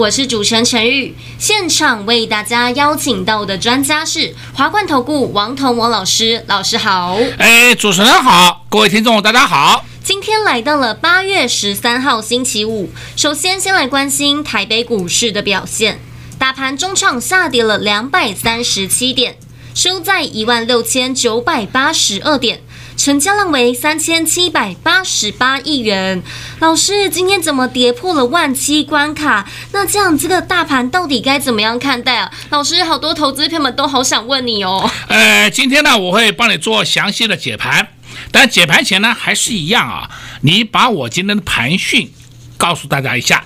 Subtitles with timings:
[0.00, 7.18] 我是主持人陈玉，现场为大家邀请到的专家是华冠投顾王彤王老师，老师好。
[7.36, 9.84] 哎，主持人好，各位听众大家好。
[10.02, 16.00] 今天来到了八月十三号星期五，首先先来关心台北股市的表现，
[16.38, 19.36] 大盘中场下跌了两百三十七点，
[19.74, 22.62] 收在一万六千九百八十二点。
[23.00, 26.22] 成交量为三千七百八十八亿元。
[26.58, 29.48] 老师，今天怎么跌破了万七关卡？
[29.72, 32.30] 那这样这个大盘到底该怎么样看待啊？
[32.50, 34.90] 老师，好多投资朋友们都好想问你哦。
[35.08, 37.88] 呃，今天呢，我会帮你做详细的解盘，
[38.30, 40.10] 但解盘前呢，还是一样啊，
[40.42, 42.12] 你把我今天的盘讯
[42.58, 43.42] 告诉大家一下。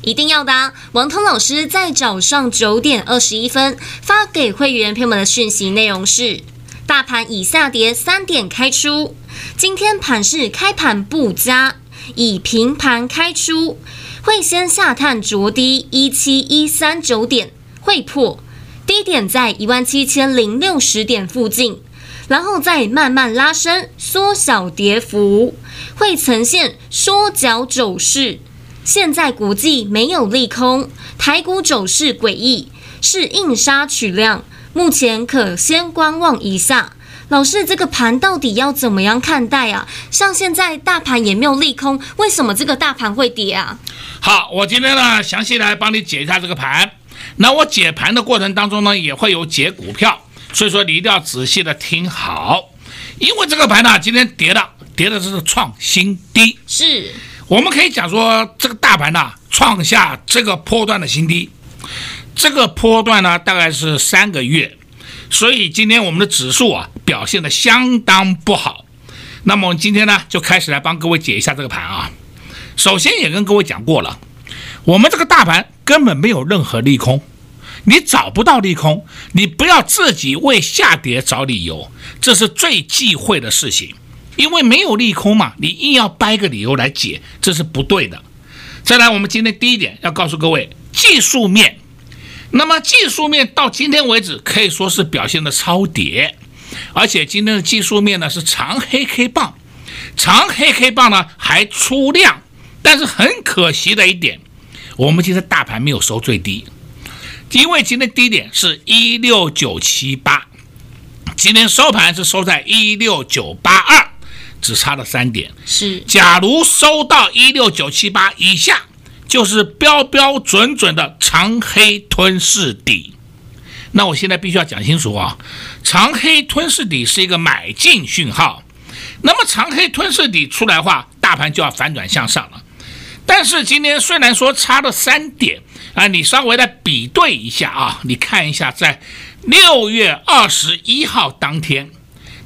[0.00, 0.72] 一定要的啊。
[0.92, 6.40] 王通老师在早上九点二十一分发给会员朋友们的讯息内容是。
[6.88, 9.14] 大盘以下跌三点开出，
[9.58, 11.76] 今天盘势开盘不佳，
[12.14, 13.78] 以平盘开出，
[14.22, 17.50] 会先下探筑低一七一三九点，
[17.82, 18.42] 会破
[18.86, 21.78] 低点在一万七千零六十点附近，
[22.26, 25.54] 然后再慢慢拉升，缩小跌幅，
[25.94, 28.38] 会呈现缩脚走势。
[28.82, 32.68] 现在国际没有利空，台股走势诡异，
[33.02, 34.42] 是硬杀取量。
[34.78, 36.92] 目前可先观望一下，
[37.30, 39.88] 老师，这个盘到底要怎么样看待啊？
[40.08, 43.76] 像现在大盘也没有利空，为什么这个大盘会跌啊？
[44.20, 46.92] 好，我今天呢详细来帮你解一下这个盘。
[47.38, 52.70] 那我解盘的过程当中呢，也会有解股票，所以说你一定要仔细的听好，
[53.18, 54.62] 因为这个盘呢今天跌的，
[54.94, 57.12] 跌的是创新低，是
[57.48, 61.50] 我们可以讲说这个大盘呢创下这个波段的新低。
[62.38, 64.78] 这个波段呢，大概是三个月，
[65.28, 68.84] 所以今天我们的指数啊表现得相当不好。
[69.42, 72.12] 那么我们今天呢就开始来帮各位解一下这个盘啊。
[72.76, 74.20] 首先也跟各位讲过了，
[74.84, 77.20] 我们这个大盘根本没有任何利空，
[77.82, 81.90] 你找不到利空，你不要自己为下跌找理由，
[82.20, 83.96] 这是最忌讳的事情。
[84.36, 88.22] 因为没有利空嘛，你硬要掰个理由来解，这是不对的。
[88.84, 91.80] 再来，我们今天第一点要告诉各位，技术面。
[92.50, 96.38] 那么技术面到今天为止可以说是表现的超跌，
[96.94, 99.58] 而且今天的技术面呢是长黑 K 棒，
[100.16, 102.42] 长黑 K 棒呢还出量，
[102.82, 104.40] 但是很可惜的一点，
[104.96, 106.64] 我们今天大盘没有收最低，
[107.52, 110.46] 因为今天低点是一六九七八，
[111.36, 114.08] 今天收盘是收在一六九八二，
[114.62, 115.52] 只差了三点。
[115.66, 118.84] 是，假如收到一六九七八以下。
[119.28, 123.14] 就是标标准准的长黑吞噬底，
[123.92, 125.36] 那我现在必须要讲清楚啊，
[125.84, 128.62] 长黑吞噬底是一个买进讯号，
[129.22, 132.62] 那么长黑吞噬底出来的话，大盘就要反转向上了。
[133.26, 135.60] 但是今天虽然说差了三点
[135.92, 139.02] 啊，你稍微来比对一下啊，你看一下在
[139.42, 141.90] 六月二十一号当天，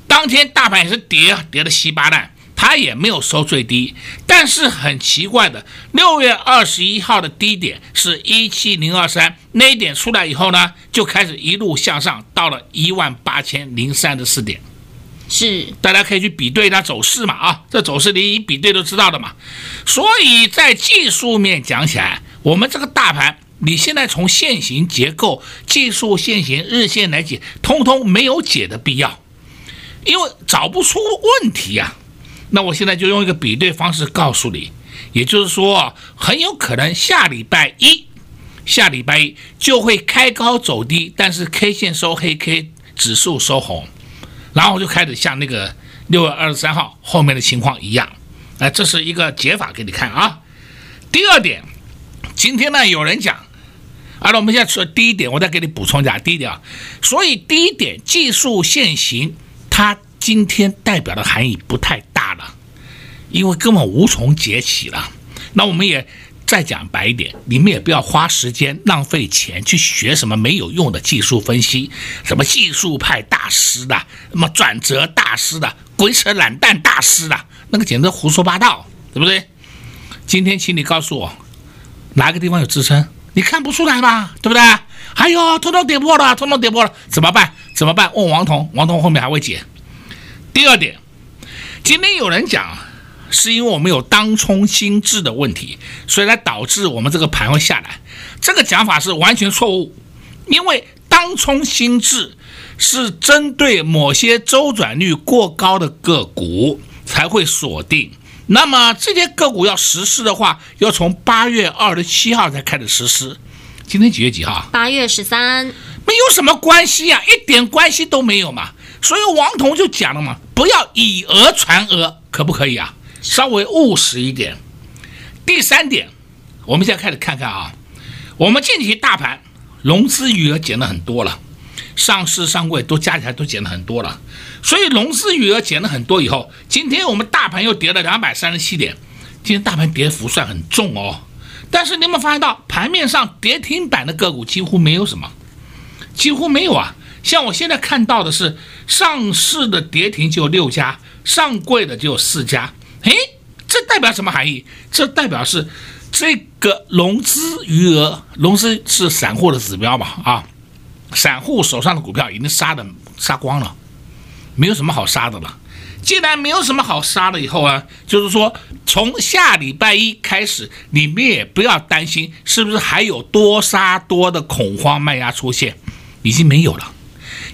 [0.09, 2.32] 当天大盘也是跌跌的稀巴烂。
[2.63, 3.93] 它也没有收最低，
[4.25, 14.61] 但是很奇怪的，六月二十一号的低点是一七零二三，那一点出来以后呢，就开始一路向上，到了一万八千零三十四点。
[15.29, 19.33] 是，大家可以去比对它走势嘛，啊，这走势你一比对都知道的嘛。
[19.85, 29.19] 所以在技术面讲起来，我们这个大盘，你现在从线形结构、技术线形、日线来解，通通没有解的必要，
[30.05, 31.01] 因为找不出
[31.43, 31.99] 问题呀、啊。
[32.55, 34.71] 那我现在就用一个比对方式告诉你，
[35.13, 38.07] 也就是说，很有可能下礼拜一，
[38.67, 43.89] 下礼拜一就会开高走低，但是 K 线收黑，K 指数收红，
[44.53, 45.75] 然后就开始像那个
[46.09, 48.13] 六月二十三号后面的情况一样，
[48.59, 50.41] 哎，这是一个解法给你看啊。
[51.11, 51.65] 第二点，
[52.35, 53.47] 今天呢有人讲，
[54.21, 56.61] 好了，我们现在说第一点，我再给你补充一下第一点啊。
[57.01, 59.35] 所以第一点，技术线型
[59.71, 62.55] 它今天代表的含义不太大了，
[63.31, 65.11] 因为根本无从解起了。
[65.55, 66.07] 那我们也
[66.47, 71.91] 再讲白一点，你们也不要花时间浪费钱去学什么没有用的技术分析，
[72.23, 73.97] 什么技术派大师的，
[74.31, 77.37] 什么转折大师的，鬼扯懒蛋大师的，
[77.71, 79.49] 那个简直胡说八道，对不对？
[80.25, 81.37] 今天请你告诉我，
[82.15, 84.37] 哪个地方有支撑，你看不出来吧？
[84.41, 84.63] 对不对？
[85.17, 87.55] 还有通通跌破了，通通跌破了，怎么办？
[87.75, 88.13] 怎么办？
[88.15, 89.65] 问王彤，王彤后面还会解。
[90.53, 90.99] 第二点，
[91.83, 92.77] 今天有人讲，
[93.31, 98.01] 是因为我们有当冲心智的问题，所以才导致我们这个盘会下来。
[98.41, 99.95] 这个讲法是完全错误，
[100.47, 102.37] 因为当冲心智
[102.77, 108.13] 是针对某些周转率过高的个股才会锁定。
[108.47, 113.39] 那么这些个股要实施的话，要从八月二十七号才开始实施。
[113.87, 114.69] 今天几月几号？
[114.71, 115.73] 八月十三。
[116.05, 118.73] 没有什么关系呀、啊，一点关系都没有嘛。
[119.03, 122.95] 所以王彤就讲了嘛，不要以讹传讹，可不可以啊？
[123.21, 124.57] 稍微务实一点。
[125.45, 126.09] 第三点，
[126.65, 127.73] 我们现在开始看看啊，
[128.37, 129.43] 我们近期大盘
[129.83, 131.41] 融资余额减了很多了，
[131.97, 134.21] 上市上柜都加起来都减了很多了。
[134.63, 138.97] 所以融资余额减了很多以后，今天我们大盘又跌了两百三十七点，
[139.43, 141.23] 今天大盘跌幅算很重哦。
[141.73, 145.33] 但是你有没有发现到盘面上跌停板的个股几乎没有什么，
[146.15, 146.95] 几乎没有啊。
[147.23, 152.73] 像我现在看到的是上市的跌停就有六家，上柜的就有四家。
[153.03, 153.13] 诶，
[153.69, 154.65] 这代表什么含义？
[154.91, 155.69] 这代表是
[156.11, 160.07] 这个融资余额，融资是散户的指标嘛？
[160.25, 160.45] 啊，
[161.15, 162.85] 散户手上的股票已经杀的
[163.17, 163.75] 杀光了。
[164.55, 165.59] 没有什么好杀的了。
[166.03, 168.53] 既然没有什么好杀的，以后啊，就是说
[168.85, 175.79] 从下礼拜一开始，你们也不要担心是不是还有多杀多的恐慌卖压出现，
[176.23, 176.93] 已经没有了。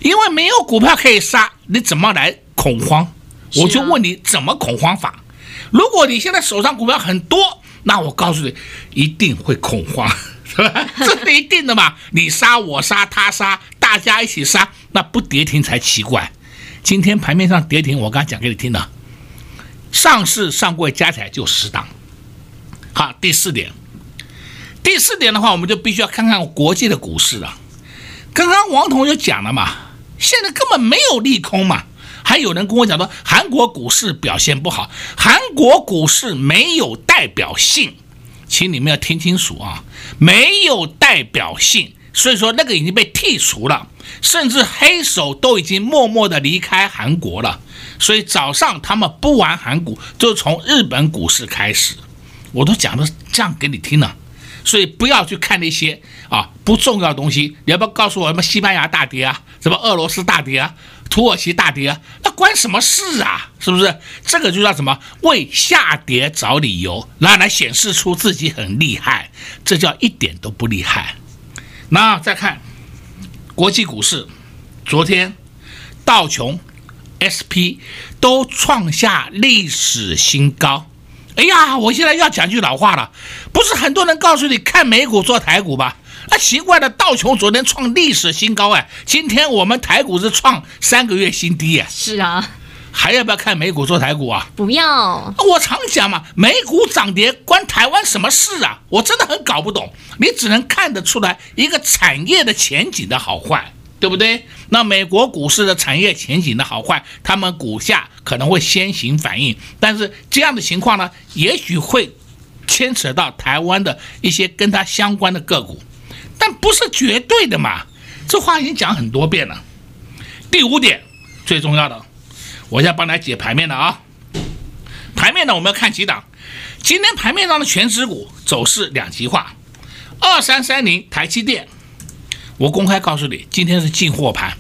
[0.01, 3.13] 因为没有股票可以杀，你怎么来恐慌？
[3.57, 5.23] 我就问你怎么恐慌法？
[5.71, 8.55] 如果你现在手上股票很多，那我告诉你，
[8.93, 10.09] 一定会恐慌，
[10.45, 10.87] 是吧？
[10.99, 11.95] 这是一定的嘛。
[12.13, 16.33] 你杀我杀他杀，大家一起杀，那不跌停才奇怪。
[16.83, 18.89] 今天盘面上跌停，我刚才讲给你听的，
[19.93, 21.89] 上市上柜加起来就十档。
[22.93, 23.73] 好，第四点，
[24.83, 27.57] 第四点的话，我们就必须要看看国际的股市了。
[28.35, 29.71] 刚刚王彤就讲了嘛，
[30.19, 31.85] 现在根本没有利空嘛，
[32.25, 37.95] 还有人跟我讲说韩国股市表现不好，韩国股市没有代表性，
[38.49, 39.85] 请你们要听清楚啊，
[40.19, 43.89] 没有代表性，所以说那个已经被剔除了。
[44.23, 47.61] 甚至黑手都已经默默的离开韩国了，
[47.99, 51.95] 所以早上他们不玩韩股，就从日本股市开始。
[52.53, 54.17] 我都讲的这样给你听了，
[54.65, 57.57] 所以不要去看那些啊不重要的东西。
[57.65, 60.75] 你要不要告诉我什么西班牙大跌啊，什么俄罗斯大跌啊，
[61.09, 62.01] 土耳其大跌啊？
[62.23, 63.51] 那关什么事啊？
[63.59, 63.99] 是不是？
[64.25, 64.99] 这个就叫什么？
[65.23, 69.31] 为下跌找理由，然后来显示出自己很厉害，
[69.65, 71.17] 这叫一点都不厉害。
[71.91, 72.61] 那再看。
[73.55, 74.29] 国际股市，
[74.87, 75.35] 昨天
[76.05, 76.61] 道琼、
[77.19, 77.83] SP
[78.21, 80.89] 都创下历史新高。
[81.35, 83.11] 哎呀，我现在要讲句老话了，
[83.53, 85.97] 不是很多人告诉你看美股做台股吧？
[86.31, 91.87] 那奇怪的，道琼昨天创历史新高哎，今天我们台股是创三个月新低哎。
[91.91, 92.51] 是啊。
[92.91, 94.49] 还要不要看美股做台股啊？
[94.57, 95.33] 不要。
[95.47, 98.81] 我常讲嘛，美股涨跌关台湾什么事啊？
[98.89, 99.93] 我真的很搞不懂。
[100.19, 104.47] 你只能看得出来一个产业的前景的好坏，对不对？
[104.71, 109.57] 那美国股市的产业前景的好坏，他们股价可能会先行反应。
[109.79, 112.17] 但是这样的情况呢，也许会
[112.67, 115.81] 牵扯到台湾的一些跟它相关的个股，
[116.39, 117.87] 但不是绝对的嘛。
[118.29, 119.65] 这话已经讲很多遍了。
[120.51, 121.03] 第五点，
[121.45, 122.05] 最重要的。
[122.69, 124.01] 我现在帮大家解盘面的啊，
[125.17, 126.25] 盘面呢，我们要看几档。
[126.83, 129.55] 今天盘面上的权值股走势两极化，
[130.21, 131.69] 二三三零台积电，
[132.59, 134.57] 我公开告诉你，今天是进货盘。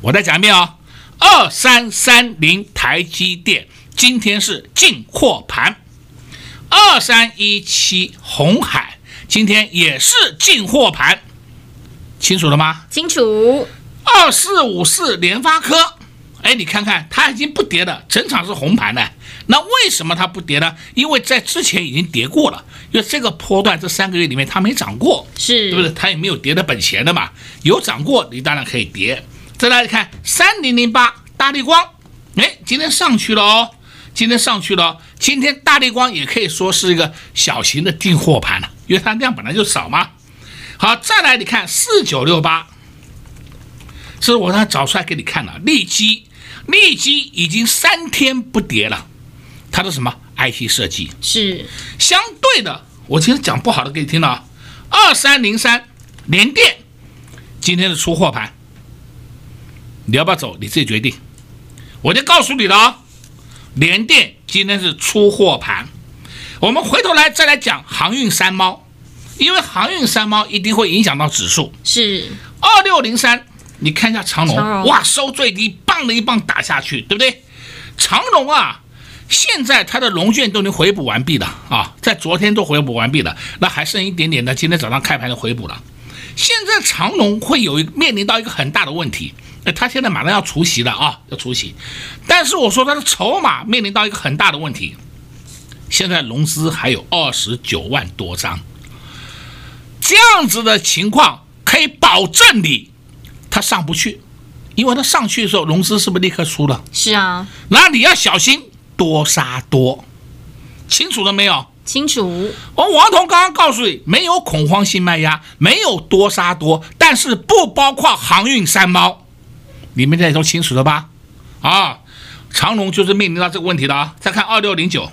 [0.00, 0.76] 我再讲一遍啊，
[1.18, 5.76] 二三三零台积电今天是进货盘，
[6.68, 8.93] 二三一七红海
[9.34, 11.18] 今天也是进货盘，
[12.20, 12.82] 清楚了吗？
[12.88, 13.66] 清楚。
[14.04, 15.74] 二四五四联发科。
[16.42, 19.10] 哎，你看看，它已经不跌了，整场是红盘的。
[19.48, 20.76] 那为什么它不跌呢？
[20.94, 25.90] 因为在之前已经跌过了，因为这个波段这三个月里面它没涨过，是对不对？
[25.94, 27.28] 它也没有跌的本钱的嘛。
[27.64, 29.20] 有涨过，你当然可以跌。
[29.58, 31.84] 再来看三零零八大立光，
[32.36, 33.70] 哎，今天上去了哦，
[34.14, 34.98] 今天上去了哦。
[35.18, 40.10] 今天大立光也可以说是一个小型的订货盘了，因为它量本来就少嘛。
[40.78, 42.68] 好，再来你看四九六八，
[44.20, 46.24] 这是我刚找出来给你看了，利基。
[46.66, 49.06] 立基已经三天不跌了，
[49.70, 51.66] 它的什么 IT 设计是
[51.98, 52.86] 相对的。
[53.06, 54.46] 我今天讲不好的给你听了，
[54.88, 55.86] 二三零三
[56.24, 56.78] 联电
[57.60, 58.54] 今天的出货盘，
[60.06, 60.56] 你要不要走？
[60.58, 61.14] 你自己决定。
[62.00, 63.03] 我就告诉你了啊，
[63.74, 65.88] 联电今天是出货盘。
[66.60, 68.86] 我们回头来再来讲航运三猫，
[69.38, 71.72] 因为航运三猫一定会影响到指数。
[71.82, 73.46] 是二六零三，
[73.80, 77.42] 你看一下长龙，长哇，收最低，棒的一棒打下去，对不对？
[77.98, 78.80] 长龙啊，
[79.28, 85.82] 现在它的龙卷都能回补完毕了啊，在昨天都回补完毕了，那还剩一点点的，今天早上开盘就回补了。
[86.36, 91.74] 现在长龙会有一面临到一个很大的问题，哎，他现在马上要除息了啊，要除息，
[92.26, 94.96] 但是我说他的筹码面临到一个很大的问题，
[95.88, 98.60] 现在融资还有二十九万多张，
[100.00, 102.90] 这样子的情况可以保证你
[103.50, 104.20] 他上不去，
[104.74, 106.82] 因为他上去的时候融资是不是立刻出了？
[106.92, 108.64] 是啊，那你要小心？
[108.96, 110.04] 多杀多，
[110.86, 111.66] 清楚了没有？
[111.84, 112.50] 清楚。
[112.74, 119.26] 我王彤刚刚告诉你，没有恐慌性卖压，没有多杀多，但是不包括航运三猫，
[119.94, 121.08] 你们这都清楚了吧？
[121.60, 122.00] 啊，
[122.50, 124.14] 长龙就是面临到这个问题的啊。
[124.20, 125.10] 再看二六零九，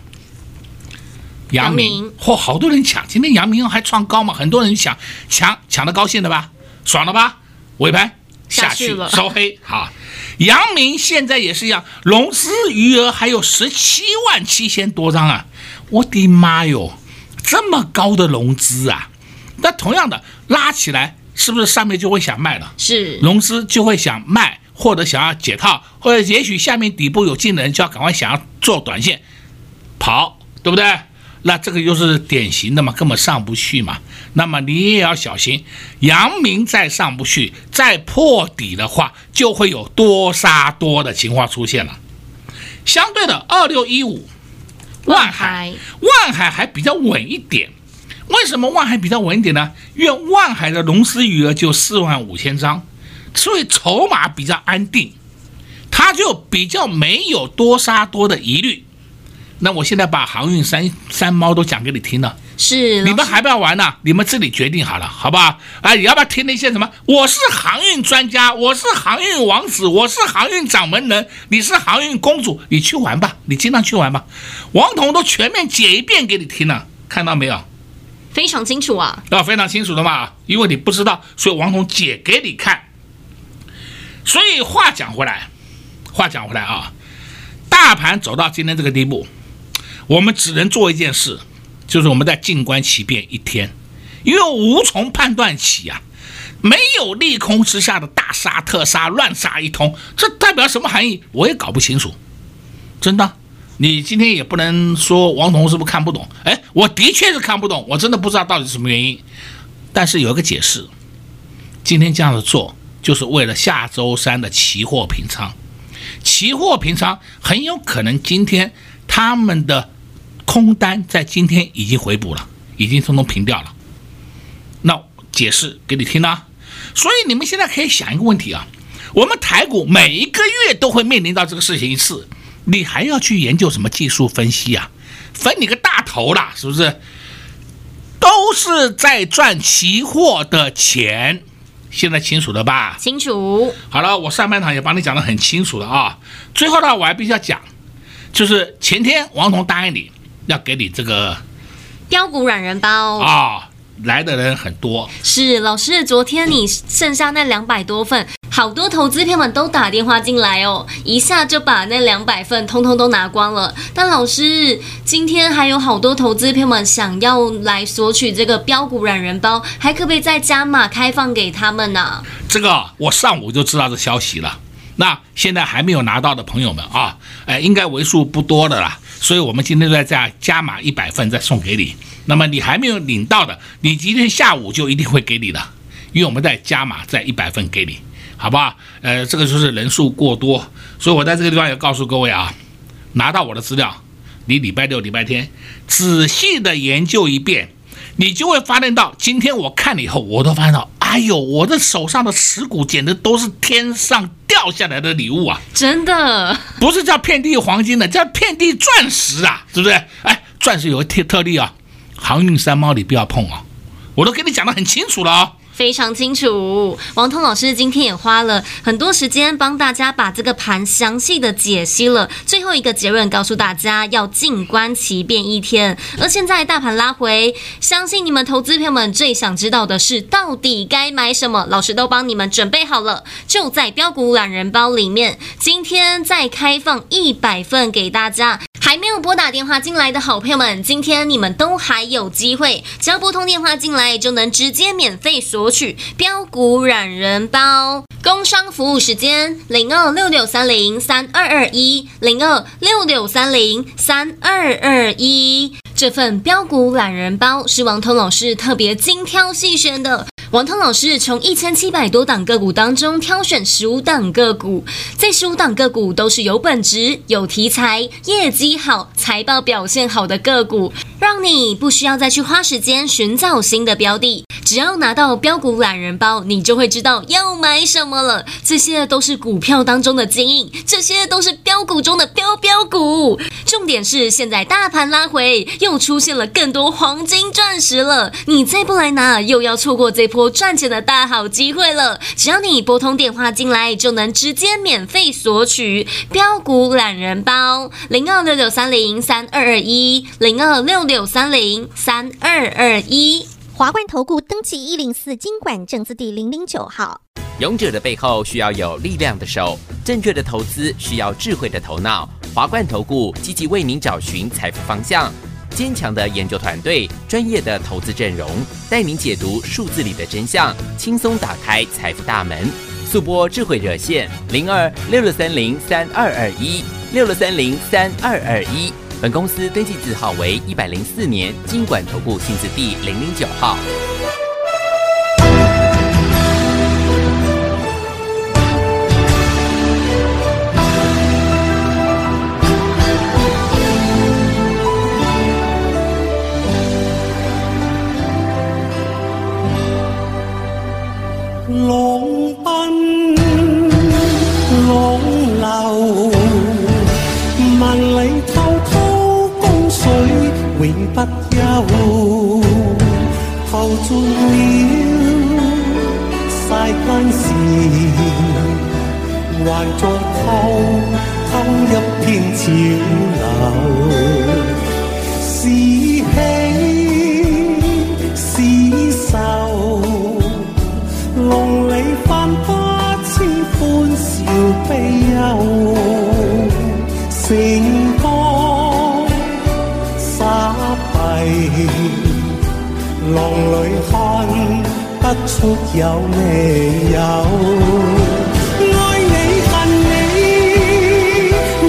[1.51, 4.97] 杨明，嚯、哦，好多人抢，今天杨明还创高嘛，很多人抢，
[5.29, 6.51] 抢抢的高兴的吧，
[6.85, 7.37] 爽了吧？
[7.77, 9.89] 尾盘下去，下去收黑，好，
[10.37, 15.45] 杨明现在也是一样，融资余额还有十七万七千多张啊。
[15.91, 16.91] 我的妈哟，
[17.43, 19.09] 这么高的融资啊！
[19.57, 22.73] 那同样的拉起来，是不是上面就会想卖了？
[22.77, 29.21] 是，融资就会想卖，或者想要解套，或者也许下面底部有进的人就要赶快想要做短线
[29.99, 30.99] 跑，对不对？
[31.43, 33.99] 那这个就是典型的嘛，根本上不去嘛。
[34.33, 35.65] 那么你也要小心，
[35.99, 41.99] 阳明再上不去，再破底的话，就会有多杀多的情况出现了。
[42.85, 44.29] 相对的，二六一五。
[45.05, 47.69] 万海，万海还比较稳一点，
[48.27, 49.71] 为什么万海比较稳一点呢？
[49.95, 52.85] 因为万海的融资余额就四万五千张，
[53.33, 55.13] 所以筹码比较安定，
[55.89, 58.85] 它就比较没有多杀多的疑虑。
[59.59, 62.37] 那我现在把航运三三猫都讲给你听了。
[62.61, 63.97] 是，你们还不要玩呢、啊？
[64.03, 65.57] 你们自己决定好了，好不好？
[65.81, 66.87] 啊，你要不要听那些什么？
[67.07, 74.25] 我是航运专家，我是航运王子，我是航运掌门人，你是航运公主，你去玩吧，你经常去玩吧。
[74.73, 77.65] 王彤都全面解一遍给你听了，看到没有？
[78.31, 82.83] 非常清楚啊，啊，非常清楚的嘛，因为你不知道，所以王彤解给你看。
[84.23, 85.49] 所以话讲回来，
[86.13, 86.93] 话讲回来啊，
[87.69, 89.25] 大盘走到今天这个地步，
[90.05, 91.39] 我们只能做一件事。
[91.91, 93.69] 就是我们在静观其变一天，
[94.23, 96.01] 因为无从判断起啊，
[96.61, 101.21] 没有利空之下的大杀特杀乱杀一通，这代表什么含义？
[101.33, 102.13] 我也搞不清楚，
[103.01, 103.33] 真的。
[103.75, 106.29] 你今天也不能说王彤是不是看不懂？
[106.45, 109.19] 哎，我的确是看不懂，我真的不知道到底是什么原因。
[109.91, 110.87] 但是有一个解释，
[111.83, 115.51] 今天这样子做就是为了下周三的期货平仓，
[116.23, 118.71] 期货平仓很有可能今天
[119.09, 119.89] 他们的。
[120.51, 123.73] 空单在今天已经回补了，已经通通平掉了。
[124.81, 126.45] 那解释给你听啦。
[126.93, 128.67] 所以你们现在可以想一个问题啊：
[129.13, 132.27] 我们台股每一个月都会面临到这个事情一次，
[132.65, 134.91] 你还要去研究什么技术分析啊？
[135.33, 136.99] 分你个大头啦，是不是？
[138.19, 141.43] 都是在赚期货的钱，
[141.89, 142.97] 现在清楚了吧？
[142.99, 143.73] 清楚。
[143.89, 146.19] 好了，我上半场也帮你讲得很清楚了啊。
[146.53, 147.61] 最后呢，我还必须要讲，
[148.33, 150.11] 就是前天王彤答应你。
[150.51, 151.37] 要给你这个
[152.09, 153.63] 标股软人包啊、哦，
[154.03, 155.09] 来的人很多。
[155.23, 163.73] 是老师，昨天你剩下那两百多份，好多投资朋友们都打电话进来哦，一下就把那两百份通通都拿光了。
[163.93, 172.23] 但老师，今天还有好多投资朋友们想要来索取这个标股软人包，还可不可以再加码开放给他们呢、啊？
[172.49, 174.59] 这个我上午就知道这消息了。
[174.97, 178.99] 那现在还没有拿到的朋友们啊，哎，应该为数不多的啦。
[179.21, 181.95] 所以，我们今天在这样加码一百份，再送给你。
[182.25, 185.61] 那么，你还没有领到的，你今天下午就一定会给你的，
[186.11, 187.99] 因为我们在加码再一百份给你，
[188.35, 188.75] 好不好？
[189.01, 192.51] 呃，这个就是人数过多，所以我在这个地方也告诉各位啊，
[193.13, 194.03] 拿到我的资料，
[194.47, 195.49] 你礼拜六、礼拜天
[195.85, 197.69] 仔细的研究一遍，
[198.15, 204.29] 你就会发现到，今天我看了以后，我都发现到，哎呦，我的手上的持股简直都是天上。
[204.51, 209.95] 掉下来的礼物啊，真的不是叫遍地黄金的，叫遍地钻石啊，是不是？
[210.23, 211.73] 哎，钻石有个特特例啊，
[212.17, 213.63] 航运三猫你不要碰啊，
[214.13, 215.53] 我都跟你讲得很清楚了啊。
[215.73, 222.29] 非常清楚，王彤老师今天也花了很多时间帮大家把这个盘详细的解析了。
[222.45, 225.97] 最后一个结论告诉大家，要静观其变一天。
[226.19, 231.65] 而现在大盘拉回，相信你们投资朋友们最想知道的是，到底该买什么？
[231.69, 235.39] 老师都帮你们准备好了，就在标股懒人包里面。
[235.59, 248.03] 今天再开放一百份给大家，还没有拨打电话进来的好朋友们，今天你们都还有机会，只要拨通电话进来，就能直接免费索取标股懒人包。
[248.23, 255.77] 工商服务时间：零二六六三零三二二一，零二六六三零三二二一。
[255.95, 260.27] 这份标股懒人包是王彤老师特别精挑细选的。
[260.51, 264.83] 王涛老师从一千七百多档个股当中挑选十五档个股，
[265.17, 270.91] 这十五档个股都是有本质、有题材、业绩好、财报表现好的个股，
[271.21, 278.45] 让你不需要再去花时间寻找新的标的，只要拿到标股懒人包，你就会知道要买什么了。
[278.61, 283.39] 这些都是股票当中的精英，这些都是标股中的标标股。
[283.65, 290.40] 重点是现在大盘拉回，又出现了更多黄金钻石了，你再不来拿，又要错过这波。
[290.49, 292.19] 赚钱的大好机会了！
[292.35, 303.45] 只要你拨通电话进来，就能直接免费索取标股懒人包，零二六六三零三二二一，零二六六三零三二二一。
[303.73, 307.21] 华冠投顾登记一零四经管证字第零零九号。
[307.59, 312.27] 勇者的背后需要有力量的手，正确的投资需要智慧的头脑。
[312.53, 315.31] 华冠投顾积极为您找寻财富方向。
[315.71, 318.49] 坚强的研究团队，专业的投资阵容，
[318.89, 322.69] 带您解读数字里的真相，轻松打开财富大门。
[323.05, 328.93] 速播智慧热线零二六六三零三二二一六六三零三二二一。
[329.21, 333.77] 本公司登记字号为一百零四年经管投顾新字第零零九号。
[395.47, 396.37] 出有未
[397.11, 397.17] 有
[398.93, 399.33] 爱你
[399.69, 399.73] 恨
[400.07, 400.11] 你，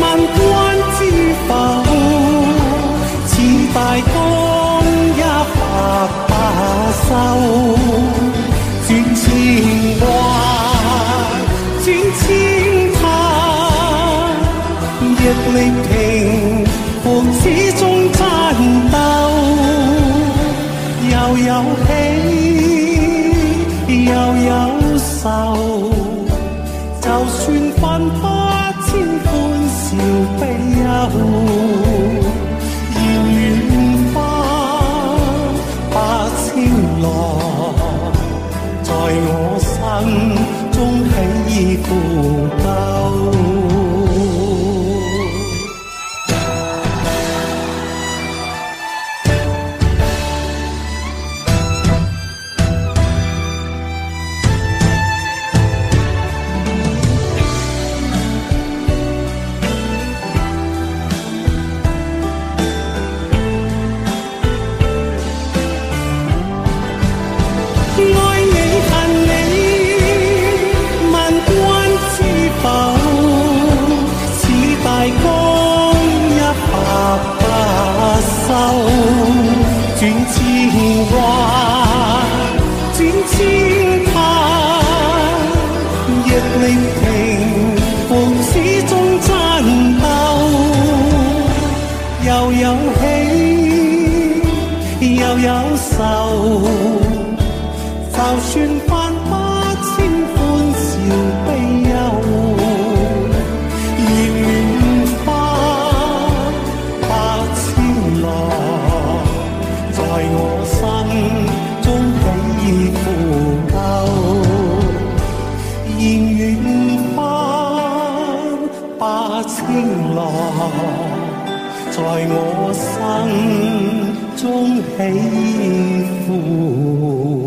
[0.00, 0.40] 万般
[0.96, 1.00] 知
[1.46, 1.50] 否？
[3.26, 3.32] 似
[3.74, 4.12] 大江
[5.16, 5.20] 一
[5.58, 5.60] 白
[6.28, 6.32] 白
[7.04, 7.10] 收，
[8.86, 9.20] 转千
[10.00, 10.04] 弯，
[11.84, 11.86] 转
[12.18, 12.24] 千
[12.94, 13.02] 滩，
[15.08, 15.91] 逆。
[98.62, 98.94] 愿百
[99.28, 99.92] 花千
[100.30, 100.36] 欢
[100.72, 100.86] 笑
[101.44, 101.48] 悲
[101.90, 101.92] 忧
[103.98, 104.40] 愿愿
[105.24, 105.26] 花
[107.08, 107.10] 百
[107.58, 107.60] 千
[108.22, 108.24] 浪
[109.90, 109.98] 在
[110.32, 110.36] 我
[110.70, 110.78] 心
[111.82, 112.62] 中起
[113.00, 113.02] 伏
[113.72, 113.74] 够
[115.98, 116.00] 愿
[116.36, 116.40] 愿
[117.16, 117.18] 花
[118.96, 119.02] 百
[119.48, 119.58] 千
[120.14, 120.18] 浪
[121.90, 121.98] 在
[122.30, 122.36] 我
[122.78, 122.80] 心
[124.36, 124.40] 中
[124.96, 124.98] 起
[126.24, 127.41] 伏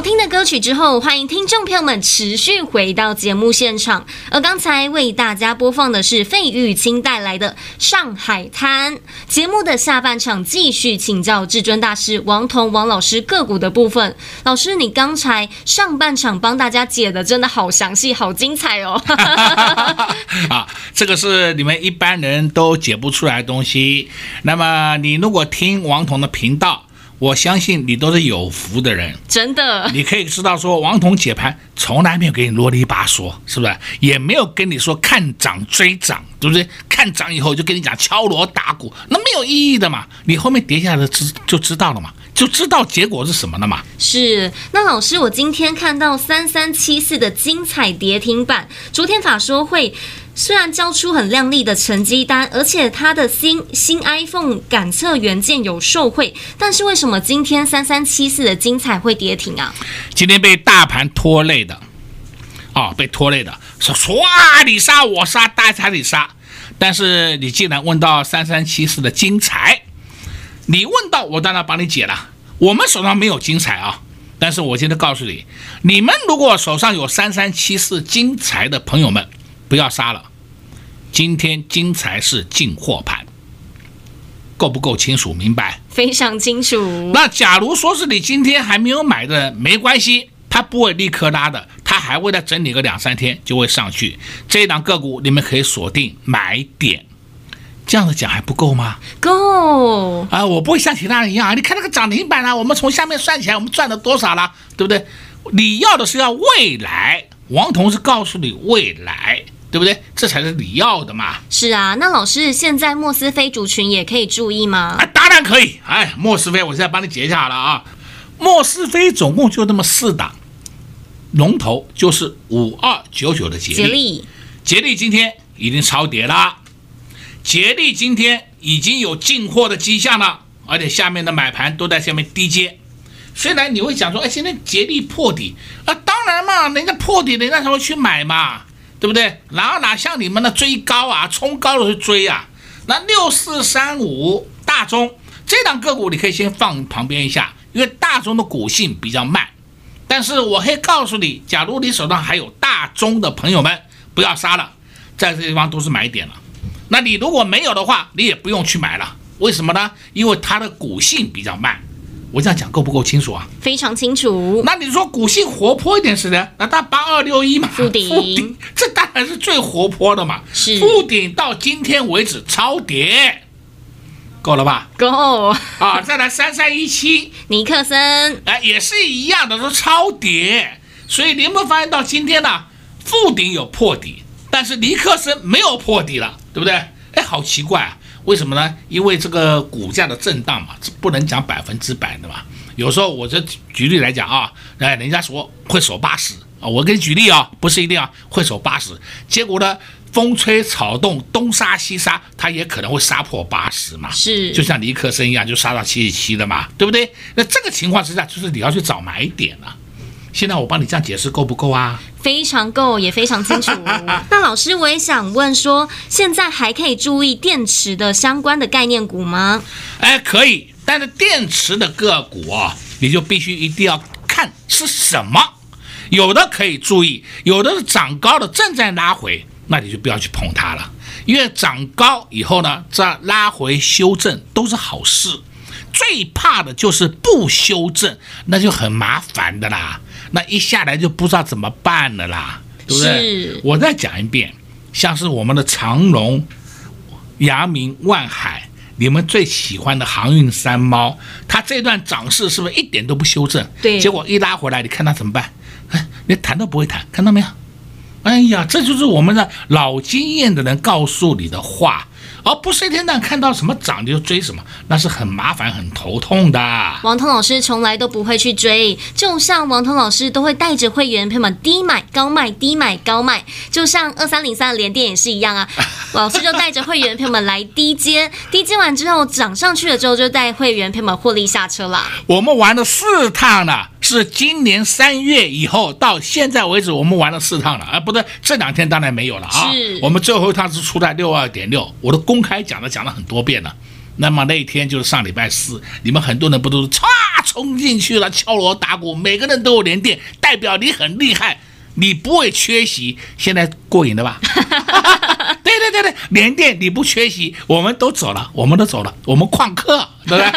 [0.00, 4.06] 好听的歌曲之后，欢迎听众朋友们持续回到节目现场。
[4.30, 8.94] 而刚才为大家播放的是费玉清带来的《上海滩》。
[9.28, 14.16] 节目的下半场继续请教至尊大师王彤王老师个股的部分。
[14.44, 18.98] 老师，你刚才上半场帮大家解的真的好详细，好精彩哦！
[20.48, 24.08] 啊，这个是你们一般人都解不出来的东西。
[24.44, 26.86] 那么你如果听王彤的频道，
[27.20, 29.90] 我相信你都是有福的人，真的。
[29.92, 33.76] 你可以知道说，王彤解盘从来没有给你啰里吧嗦，是不是？
[34.00, 36.66] 也没有跟你说看涨追涨，对不对？
[36.88, 40.06] 看涨以后就跟你讲敲锣打鼓，那没有意义的嘛。
[40.24, 43.82] 你后面跌下来的知就知道了嘛，就知道结果是什么了嘛。
[43.98, 44.50] 是。
[44.72, 49.92] 那老师，我今天看到三三七四的精彩跌停板，昨天法说会。
[50.40, 59.74] 虽然交出很亮丽的成绩单，而且它的新新 iPhone 感测元件有受惠，但是为什么今天三三七四的精彩会跌停啊？
[60.14, 61.78] 今天被大盘拖累的，
[62.72, 66.30] 哦，被拖累的，说唰你杀我杀，大家你杀。
[66.78, 69.82] 但是你既然问到三三七四的精彩，
[70.64, 72.30] 你问到我当然帮你解了。
[72.56, 74.00] 我们手上没有精彩啊，
[74.38, 75.44] 但是我今天告诉你，
[75.82, 79.28] 你们如果手上有三三七四精彩的朋友们，
[79.68, 80.29] 不要杀了。
[81.12, 83.26] 今天金才是进货盘，
[84.56, 85.34] 够不够清楚？
[85.34, 85.80] 明白？
[85.88, 87.10] 非常清楚。
[87.12, 94.18] 那假如说是你今天还没有买的，没关系，它不会立刻拉的，它还会再整理个两三天就会上去。
[94.48, 97.04] 这一档个股你们可以锁定买点，
[97.86, 98.98] 这样子讲还不够吗？
[99.18, 100.46] 够啊！
[100.46, 105.04] 我不会像其他人一样，你看那个涨停板啊，我们从下面算起来，我们赚了多少了，对不对？
[105.52, 109.42] 你要的是要未来，王彤是告诉你未来。
[109.70, 110.02] 对不对？
[110.16, 111.36] 这才是你要的嘛。
[111.48, 114.96] 是啊，那老师现在莫斯菲族群也可以注意吗？
[114.98, 115.78] 啊，当然可以。
[115.86, 117.84] 哎，莫斯菲，我现在帮你解一下了啊。
[118.38, 120.34] 莫斯菲总共就那么四档，
[121.32, 124.24] 龙头就是五二九九的捷力。
[124.64, 126.56] 捷力，今天已经超跌了，
[127.42, 132.78] 捷力今天已经有进货的迹象了，而且下面的买盘都在下面低接。
[133.34, 135.54] 虽然你会想说，哎，现在捷力破底
[135.84, 138.62] 啊，当然嘛，人家破底，人家才会去买嘛。
[139.00, 139.40] 对不对？
[139.48, 142.46] 然后哪像你们的追高啊，冲高了去追啊？
[142.86, 145.12] 那六四三五大中
[145.46, 149.48] 这档个股你可以先放旁边一下，因为大中的股性比较慢。
[150.06, 153.80] 但是我可以告诉你，假如你手上还有大中的朋友们，
[154.14, 154.72] 不要杀了，
[155.16, 156.34] 在这地方都是买点了。
[156.88, 159.16] 那你如果没有的话，你也不用去买了。
[159.38, 159.92] 为什么呢？
[160.12, 161.80] 因为它的股性比较慢。
[162.32, 163.46] 我这样讲够不够清楚啊？
[163.60, 164.62] 非常清楚。
[164.64, 170.42] 那你说股性活泼一点是的，那它八二六一嘛，富顶， 这当然是最活泼的嘛。
[170.52, 173.42] 是富顶到今天为止超跌，
[174.42, 174.88] 够了吧？
[174.96, 175.08] 够
[175.78, 176.00] 啊！
[176.00, 180.80] 再来三三一七，尼克森，哎，也是一样的，都超跌。
[181.08, 182.64] 所以你有没有发现到今天呢？
[183.04, 186.74] 富顶有破底，但是尼克森没有破底了，对不对？
[187.12, 187.98] 哎，好奇怪啊！
[188.24, 188.74] 为什么呢？
[188.88, 192.42] 因为这个股价的震荡嘛，这不能讲百分之百的嘛。
[192.76, 193.40] 有时候我这
[193.72, 198.98] 举例来讲啊，哎，人家说会守八十啊，我给你举例啊，不是一定啊会守八十。
[199.28, 199.76] 结果呢，
[200.12, 204.10] 风吹草动，东杀西杀，它也可能会杀破八十嘛。
[204.10, 207.12] 是，就像尼克森一样，就杀到七十七的嘛，对不对？
[207.34, 209.76] 那这个情况之下，就是你要去找买点了。
[210.32, 212.00] 现在我帮你这样解释够不够啊？
[212.22, 213.72] 非常够，也非常清楚。
[214.30, 219.62] 那老师，我也想问说，现在还可以注意电池的相关的概念股吗？
[220.00, 225.40] 哎，可以，但是电池的个股啊，你就必须一定要看是什么。
[226.10, 230.90] 有的可以注意，有的是涨高的正在拉回，那你就不要去碰它了。
[231.24, 235.40] 因为涨高以后呢，这拉回修正都是好事。
[235.92, 238.16] 最怕的就是不修正，
[238.46, 240.00] 那就很麻烦的啦。
[240.32, 243.60] 那一下来就不知道怎么办了啦，对不对？
[243.64, 244.52] 我再讲一遍，
[244.92, 246.46] 像是我们的长荣、
[247.38, 253.66] 阳明、万海，你们最喜欢的航运三猫，它这段涨势是不是一点都不修正？
[253.82, 253.98] 对。
[253.98, 255.52] 结果一拉回来，你看它怎么办？
[255.90, 257.46] 哎，连弹都不会弹，看到没有？
[258.22, 262.06] 哎呀，这就是我们的老经验的人告诉你的话。
[262.42, 266.58] 而不是一天到晚看到什么涨你就追什么，那是很麻烦、很头痛的。
[267.02, 275.68] 王彤老师从来都不会去追，就像王彤老师都会带着会员朋友们低买高卖，低买高卖，就像二三零三的联电也是一样啊。
[276.12, 282.02] 老师就带着会员朋友们来低接，低接完之后涨上去了之后，就带会员朋友们获利下车了。
[282.26, 283.88] 我们玩了四趟了。
[284.10, 289.72] 是今年三月以后到现在为止，我们玩了四趟了啊，不对，这两天当然没有了啊。
[289.72, 293.72] 是，我们最后一趟是出在六二点六，我都公开讲了，讲了很多遍了。
[294.16, 297.04] 那么那一天就是上礼拜四，你们很多人不都是唰
[297.46, 301.60] 冲进去了，敲锣打鼓，每个人都有连电，代表你很厉害，
[301.94, 303.16] 你不会缺席。
[303.38, 304.40] 现在过瘾了吧？
[305.62, 310.52] 对对对对，连电你不缺席，我们都走了，我们都走了，我们旷课，对不对？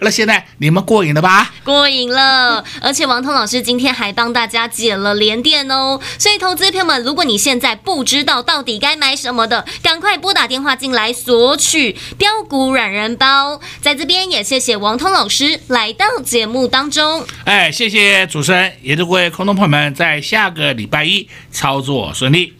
[0.00, 1.52] 那现在你们过瘾了吧？
[1.64, 6.00] 过瘾了，而且王通老师今天还帮大家解了连电哦。
[6.18, 13.60] 所以投资朋友们，如果你现在不知道到底该买什么的，赶快拨打电话进来索取标股软人包。
[13.80, 17.24] 在这边也谢谢王通老师来到节目当中。
[17.44, 22.59] 哎，谢谢主持人，也祝各位空中朋友们在下个礼拜一操作顺利。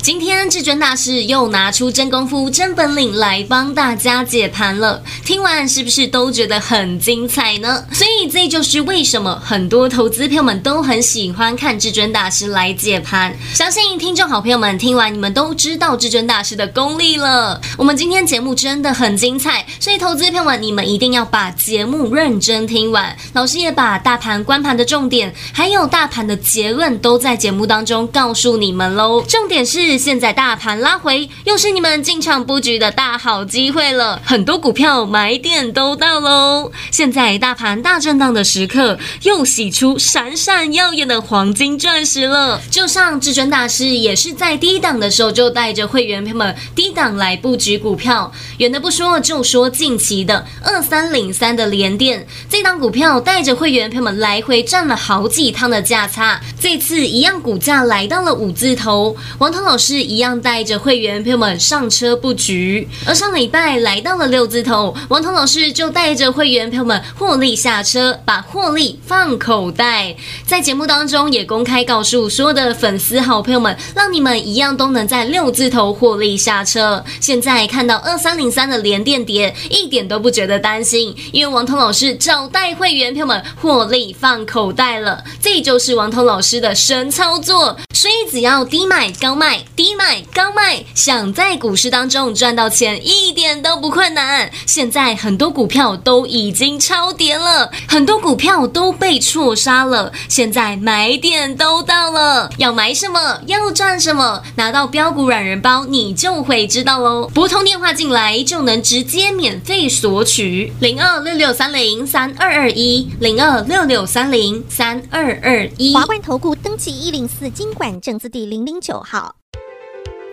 [0.00, 7.84] 今天至尊大师又拿出真功夫、真本领来帮大家解盘了，听完是不是都觉得很精彩呢？
[7.92, 13.36] 所以这就是为什么很多投资朋友们都很喜欢看至尊大师来解盘。
[13.52, 17.60] 相信听众好朋友们听完，你们都知道至尊大师的功力了。
[17.76, 23.14] 我们今天节目真的很精彩，所以投资朋友们，你们一定要把节目认真听完。
[23.34, 29.22] 老师也把大盘观盘的重点，还有大盘的结论，都在节目当中告诉你们喽。
[29.28, 29.87] 重点是。
[29.96, 34.20] 现在大盘拉回，又是你们进场布局的大好机会了。
[34.24, 36.70] 很多股票买点都到喽。
[36.90, 42.60] 现在大盘大震荡的时刻，又洗出闪闪耀眼的黄金钻石了。
[42.70, 48.30] 就像至尊大师也是在低档的时候就带着会员朋友们低档来布局股票。
[48.58, 56.40] 远的不说，就说近期的二三零三的连电，这档股票带着会员朋友们来回赚了好几趟的价差。
[56.58, 70.16] 这次一样股价来到了五字头，王涛老是一样带着会员朋友们上车布局，而上礼拜来到了六字头，王彤老师就带着会员朋友们获利下车，把获利放口袋。
[70.44, 77.04] 在节目当中也公开告诉所有的粉丝好朋友们，让你们一样都能在六字头获利下车。
[77.20, 87.78] 现在看到二三零三的连电跌，一点都不觉得担心，因为王彤老师找带会员朋友们获利放口袋了，这就是王彤老师的神操作。
[87.94, 89.64] 所以只要低买高卖。
[89.78, 94.50] 低买高卖，想在股市当中赚到钱一点都不困难。
[94.66, 100.12] 现在很多股票都已经超跌了，很多股票都被错杀了。
[100.28, 107.30] 现在买点都到了，要买什么，要赚什么，拿到标股软人包，你就会知道喽。
[107.32, 115.94] 拨通电话进来就能直接免费索取，零二六六三零三二二一，零二六六三零三二二一。
[115.94, 119.36] 华冠投顾登记一零四金管证字第零零九号。